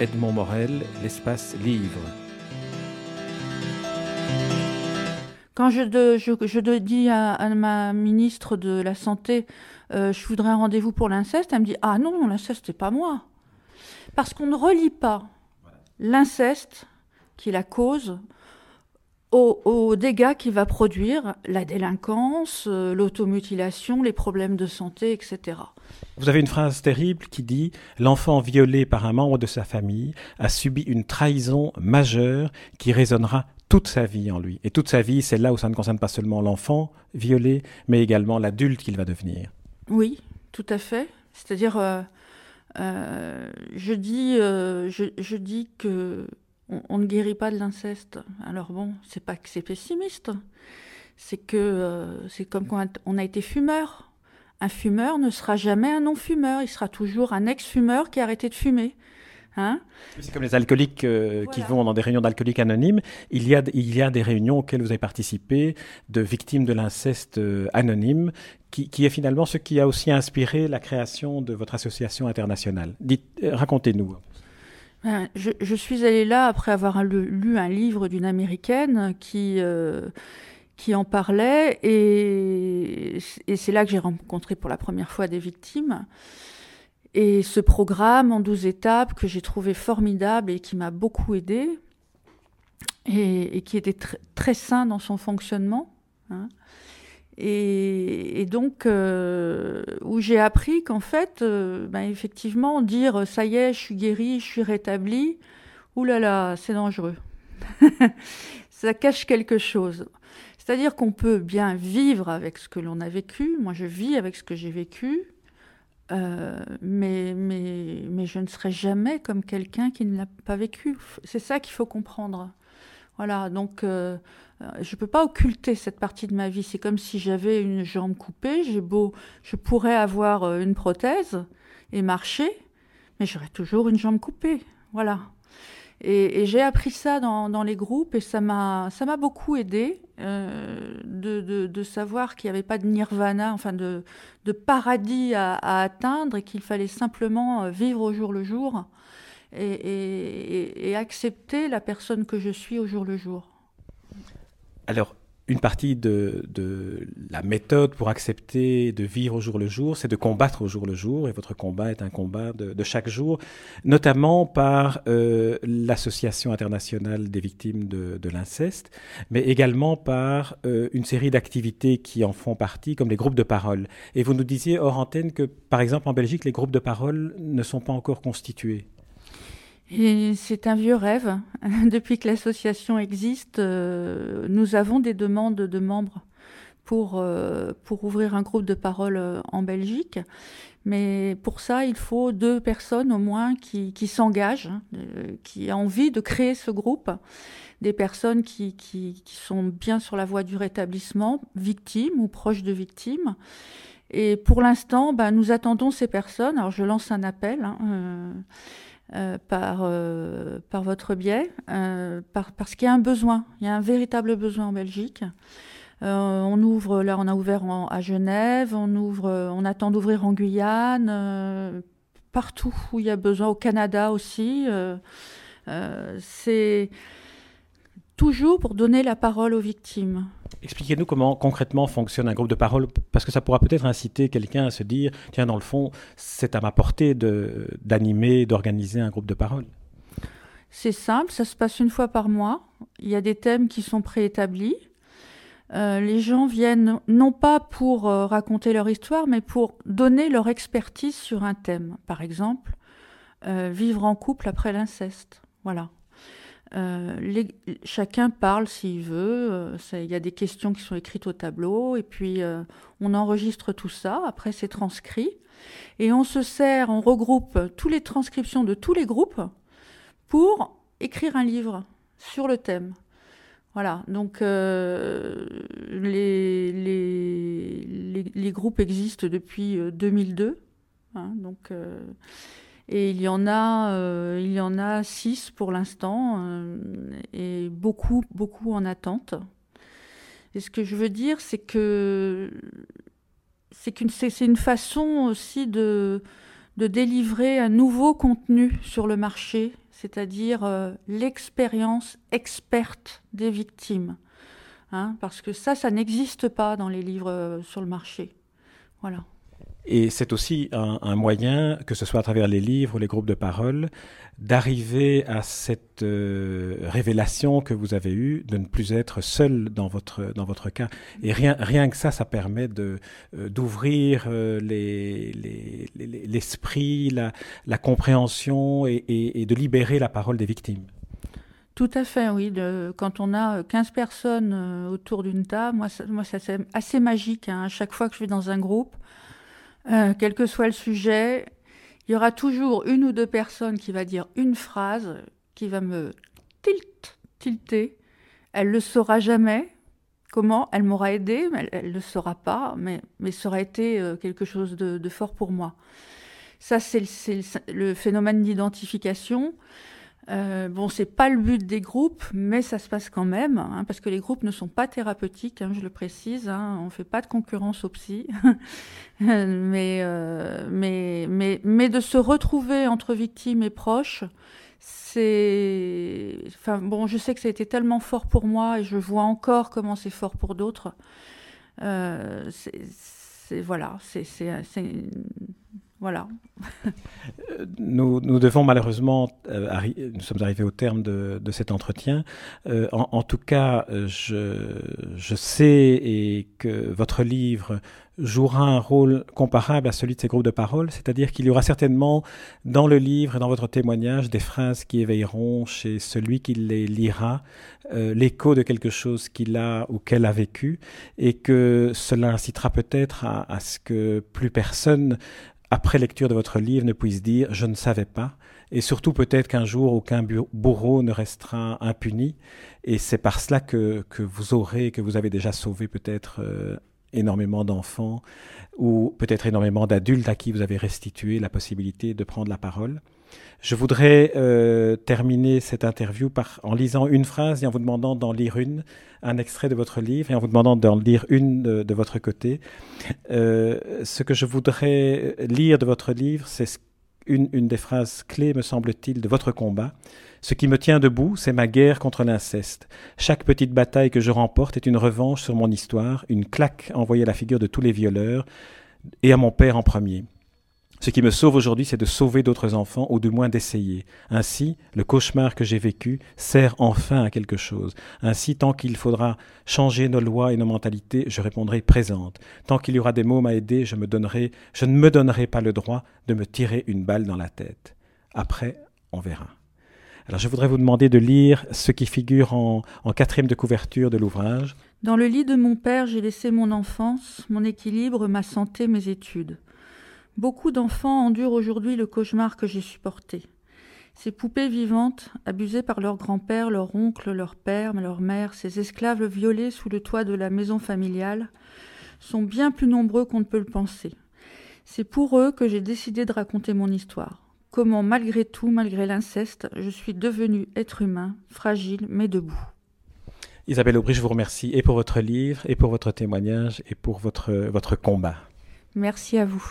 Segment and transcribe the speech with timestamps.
[0.00, 2.00] Edmond Morel, l'espace livre.
[5.54, 5.82] Quand je,
[6.18, 9.46] je, dis à, ma ministre de la Santé,
[9.92, 12.90] euh, je voudrais un rendez-vous pour l'inceste, elle me dit Ah non, l'inceste, c'est pas
[12.90, 13.22] moi.
[14.16, 15.22] Parce qu'on ne relie pas
[16.00, 16.86] l'inceste,
[17.36, 18.18] qui est la cause,
[19.34, 25.58] aux, dégâts qu'il va produire, la délinquance, euh, l'automutilation, les problèmes de santé, etc.
[26.16, 30.14] Vous avez une phrase terrible qui dit L'enfant violé par un membre de sa famille
[30.38, 34.60] a subi une trahison majeure qui résonnera toute sa vie en lui.
[34.62, 38.02] Et toute sa vie, c'est là où ça ne concerne pas seulement l'enfant violé, mais
[38.02, 39.50] également l'adulte qu'il va devenir.
[39.90, 40.20] Oui,
[40.52, 41.08] tout à fait.
[41.32, 42.02] C'est-à-dire, euh,
[42.78, 46.28] euh, je, dis, je, je, dis que
[46.68, 48.18] on, ne guérit pas de l'inceste.
[48.44, 50.30] Alors bon, c'est pas que c'est pessimiste,
[51.16, 54.10] c'est que euh, c'est comme quand on a été fumeur.
[54.60, 58.48] Un fumeur ne sera jamais un non-fumeur, il sera toujours un ex-fumeur qui a arrêté
[58.48, 58.96] de fumer.
[59.56, 59.80] Hein?
[60.18, 63.00] C'est comme les alcooliques euh, qui vont dans des réunions d'alcooliques anonymes.
[63.30, 65.76] Il y, a, il y a des réunions auxquelles vous avez participé
[66.08, 68.32] de victimes de l'inceste euh, anonyme,
[68.70, 72.94] qui, qui, est finalement ce qui a aussi inspiré la création de votre association internationale.
[73.00, 74.16] Dites, racontez-nous.
[75.34, 80.08] Je, suis allée là après avoir lu, un livre d'une américaine qui, euh,
[80.76, 83.18] qui en parlait et,
[83.54, 86.06] c'est là que j'ai rencontré pour la première fois des victimes.
[87.12, 91.68] Et ce programme en 12 étapes que j'ai trouvé formidable et qui m'a beaucoup aidé
[93.04, 93.96] et, qui était
[94.34, 95.94] très sain dans son fonctionnement.
[96.30, 96.48] Hein.
[97.36, 103.72] Et, donc, euh, où j'ai appris qu'en fait, euh, ben effectivement, dire ça y est,
[103.72, 105.38] je suis guéri, je suis rétabli,
[105.96, 107.16] oulala, là là, c'est dangereux.
[108.70, 110.06] ça cache quelque chose.
[110.58, 113.58] C'est-à-dire qu'on peut bien vivre avec ce que l'on a vécu.
[113.60, 115.24] Moi, je vis avec ce que j'ai vécu,
[116.12, 120.96] euh, mais, mais, mais je ne serai jamais comme quelqu'un qui ne l'a pas vécu.
[121.24, 122.50] C'est ça qu'il faut comprendre.
[123.16, 124.16] Voilà, donc euh,
[124.60, 126.62] euh, je ne peux pas occulter cette partie de ma vie.
[126.62, 128.64] C'est comme si j'avais une jambe coupée.
[128.64, 131.44] J'ai beau, je pourrais avoir euh, une prothèse
[131.92, 132.50] et marcher,
[133.20, 134.62] mais j'aurais toujours une jambe coupée.
[134.92, 135.20] Voilà.
[136.00, 142.50] Et, j'ai appris ça dans, les groupes et ça m'a, beaucoup aidé de, savoir qu'il
[142.50, 144.02] n'y avait pas de nirvana, enfin de,
[144.66, 148.84] paradis à atteindre et qu'il fallait simplement vivre au jour le jour
[149.56, 153.48] et, accepter la personne que je suis au jour le jour.
[154.86, 155.16] Alors,
[155.46, 156.42] une partie de,
[157.30, 160.86] la méthode pour accepter de vivre au jour le jour, c'est de combattre au jour
[160.86, 163.38] le jour, et votre combat est un combat de, chaque jour,
[163.84, 168.90] notamment par euh, l'Association internationale des victimes de, l'inceste,
[169.30, 173.42] mais également par euh, une série d'activités qui en font partie, comme les groupes de
[173.42, 173.86] parole.
[174.14, 177.34] Et vous nous disiez hors antenne que, par exemple, en Belgique, les groupes de parole
[177.38, 178.86] ne sont pas encore constitués
[179.90, 181.38] c'est un vieux rêve.
[181.90, 186.24] Depuis que l'association existe, euh, nous avons des demandes de membres
[186.84, 190.18] pour, euh, pour ouvrir un groupe de parole euh, en Belgique.
[190.84, 194.82] Mais pour ça, il faut deux personnes au moins qui, s'engagent, hein,
[195.42, 197.10] qui ont envie de créer ce groupe.
[197.80, 202.72] Des personnes qui, qui, sont bien sur la voie du rétablissement, victimes ou proches de
[202.72, 203.34] victimes.
[204.10, 206.58] Et pour l'instant, ben, nous attendons ces personnes.
[206.58, 207.64] Alors je lance un appel.
[207.64, 208.34] Hein,
[209.12, 213.76] par, euh, par votre biais, euh, parce qu'il y a un besoin, il y a
[213.76, 215.24] un véritable besoin en Belgique.
[216.00, 221.82] on ouvre, là on a ouvert à Genève, on ouvre, on attend d'ouvrir en Guyane,
[222.32, 224.66] partout où il y a besoin, au Canada aussi.
[226.18, 226.90] c'est
[228.16, 230.26] toujours pour donner la parole aux victimes.
[230.64, 234.66] Expliquez-nous comment concrètement fonctionne un groupe de parole, parce que ça pourra peut-être inciter quelqu'un
[234.66, 239.26] à se dire, tiens, dans le fond, c'est à ma portée d'animer, d'organiser un groupe
[239.26, 239.66] de parole.
[240.70, 242.66] C'est simple, ça se passe une fois par mois.
[242.98, 244.74] Il y a des thèmes qui sont préétablis.
[245.72, 250.48] Euh, les gens viennent non pas pour euh, raconter leur histoire, mais pour donner leur
[250.48, 251.96] expertise sur un thème.
[252.06, 252.74] Par exemple,
[253.46, 255.42] euh, vivre en couple après l'inceste.
[255.62, 255.90] Voilà.
[256.74, 257.44] Euh,
[257.84, 259.48] chacun parle s'il veut.
[259.52, 262.62] Euh, il y a des questions qui sont écrites au tableau et puis euh,
[263.00, 264.22] on enregistre tout ça.
[264.26, 265.30] Après, c'est transcrit
[265.98, 269.40] et on se sert, on regroupe toutes les transcriptions de tous les groupes
[270.26, 271.84] pour écrire un livre
[272.18, 272.94] sur le thème.
[273.72, 274.52] Voilà, donc les,
[278.52, 280.60] groupes existent depuis 2002.
[281.16, 281.72] Hein, donc
[282.88, 286.78] et il y en a, euh, il y en a six pour l'instant, euh,
[287.32, 289.34] et beaucoup, beaucoup en attente.
[290.54, 292.50] Et ce que je veux dire, c'est que
[293.70, 296.22] c'est qu'une, c'est, une façon aussi de,
[296.76, 299.72] délivrer un nouveau contenu sur le marché.
[299.90, 304.16] c'est-à-dire euh, l'expérience experte des victimes.
[304.92, 308.36] Hein, parce que ça, ça n'existe pas dans les livres sur le marché.
[309.00, 309.24] Voilà.
[309.86, 313.26] Et c'est aussi un, moyen, que ce soit à travers les livres ou les groupes
[313.26, 313.90] de parole,
[314.38, 319.86] d'arriver à cette euh, révélation que vous avez eue, de ne plus être seul dans
[319.86, 320.88] votre, dans votre cas.
[321.22, 322.98] Et rien, rien que ça, ça permet de,
[323.36, 324.58] euh, d'ouvrir euh,
[325.94, 327.32] l'esprit, la,
[327.78, 330.84] compréhension et, de libérer la parole des victimes.
[331.74, 332.52] Tout à fait, oui.
[332.96, 334.54] Quand on a 15 personnes
[334.90, 337.48] autour d'une table, moi, ça, moi, c'est assez magique.
[337.48, 337.64] Hein.
[337.64, 338.94] À chaque fois que je vais dans un groupe,
[339.90, 341.46] euh, quel que soit le sujet,
[342.06, 345.16] il y aura toujours une ou deux personnes qui va dire une phrase
[345.54, 346.12] qui va me
[346.62, 347.96] tilt, tilter.
[348.52, 349.68] Elle le saura jamais.
[350.32, 350.68] Comment?
[350.72, 354.16] Elle m'aura aidé, mais elle ne le saura pas, mais, mais ça aura été euh,
[354.16, 355.74] quelque chose de, fort pour moi.
[356.58, 357.02] Ça, c'est
[357.68, 359.54] le, phénomène d'identification.
[360.30, 363.84] Euh, bon, c'est pas le but des groupes, mais ça se passe quand même, hein,
[363.86, 366.48] parce que les groupes ne sont pas thérapeutiques, hein, je le précise.
[366.48, 368.26] Hein, on fait pas de concurrence au psy,
[369.20, 374.24] mais, euh, mais, mais, mais de se retrouver entre victimes et proches,
[374.78, 378.96] c'est, enfin bon, je sais que ça a été tellement fort pour moi et je
[378.96, 380.94] vois encore comment c'est fort pour d'autres.
[381.82, 384.24] Euh, c'est voilà, c'est
[386.04, 386.28] voilà.
[387.78, 389.70] nous, nous, devons malheureusement, euh,
[390.12, 392.24] nous sommes arrivés au terme de, cet entretien.
[392.66, 395.64] Euh, en, tout cas, euh, je, sais
[396.02, 397.80] et que votre livre
[398.18, 401.62] jouera un rôle comparable à celui de ces groupes de parole, c'est-à-dire qu'il y aura
[401.62, 402.22] certainement
[402.66, 406.86] dans le livre et dans votre témoignage des phrases qui éveilleront chez celui qui les
[406.86, 407.42] lira
[407.92, 410.80] euh, l'écho de quelque chose qu'il a ou qu'elle a vécu,
[411.18, 415.18] et que cela incitera peut-être à, ce que plus personne
[415.70, 418.36] après lecture de votre livre, ne puisse dire je ne savais pas.
[418.70, 422.36] Et surtout peut-être qu'un jour aucun bourreau ne restera impuni.
[422.82, 426.76] Et c'est par cela que, que, vous aurez, que vous avez déjà sauvé peut-être euh,
[427.12, 428.22] énormément d'enfants
[428.76, 433.00] ou peut-être énormément d'adultes à qui vous avez restitué la possibilité de prendre la parole.
[433.60, 436.30] Je voudrais euh, terminer cette interview
[436.62, 438.84] en lisant une phrase et en vous demandant d'en lire une,
[439.22, 442.60] un extrait de votre livre, et en vous demandant d'en lire une de, votre côté.
[443.30, 446.78] Euh, ce que je voudrais lire de votre livre, c'est
[447.26, 449.94] une des phrases clés, me semble-t-il, de votre combat.
[450.44, 452.86] Ce qui me tient debout, c'est ma guerre contre l'inceste.
[453.16, 457.22] Chaque petite bataille que je remporte est une revanche sur mon histoire, une claque envoyée
[457.22, 458.44] à la figure de tous les violeurs,
[459.22, 460.24] et à mon père en premier.
[461.04, 464.06] Ce qui me sauve aujourd'hui, c'est de sauver d'autres enfants, ou du moins d'essayer.
[464.30, 467.94] Ainsi, le cauchemar que j'ai vécu sert enfin à quelque chose.
[468.22, 469.36] Ainsi, tant qu'il faudra
[469.66, 472.38] changer nos lois et nos mentalités, je répondrai présente.
[472.66, 475.46] Tant qu'il y aura des mômes à aider, je, me donnerai, je ne me donnerai
[475.46, 477.96] pas le droit de me tirer une balle dans la tête.
[478.32, 479.48] Après, on verra.
[480.26, 484.08] Alors, je voudrais vous demander de lire ce qui figure en, en quatrième de couverture
[484.08, 484.74] de l'ouvrage.
[485.02, 489.10] Dans le lit de mon père, j'ai laissé mon enfance, mon équilibre, ma santé, mes
[489.10, 489.58] études.
[490.36, 493.44] Beaucoup d'enfants endurent aujourd'hui le cauchemar que j'ai supporté.
[494.14, 499.24] Ces poupées vivantes, abusées par leur grand-père, leur oncle, leur père, leur mère, ces esclaves
[499.24, 501.50] violés sous le toit de la maison familiale,
[502.18, 504.12] sont bien plus nombreux qu'on ne peut le penser.
[504.84, 507.42] C'est pour eux que j'ai décidé de raconter mon histoire.
[507.70, 512.60] Comment, malgré tout, malgré l'inceste, je suis devenu être humain, fragile mais debout.
[513.66, 517.18] Isabelle Aubry, je vous remercie et pour votre livre, et pour votre témoignage, et pour
[517.18, 518.36] votre, votre combat.
[518.94, 519.64] Merci à vous.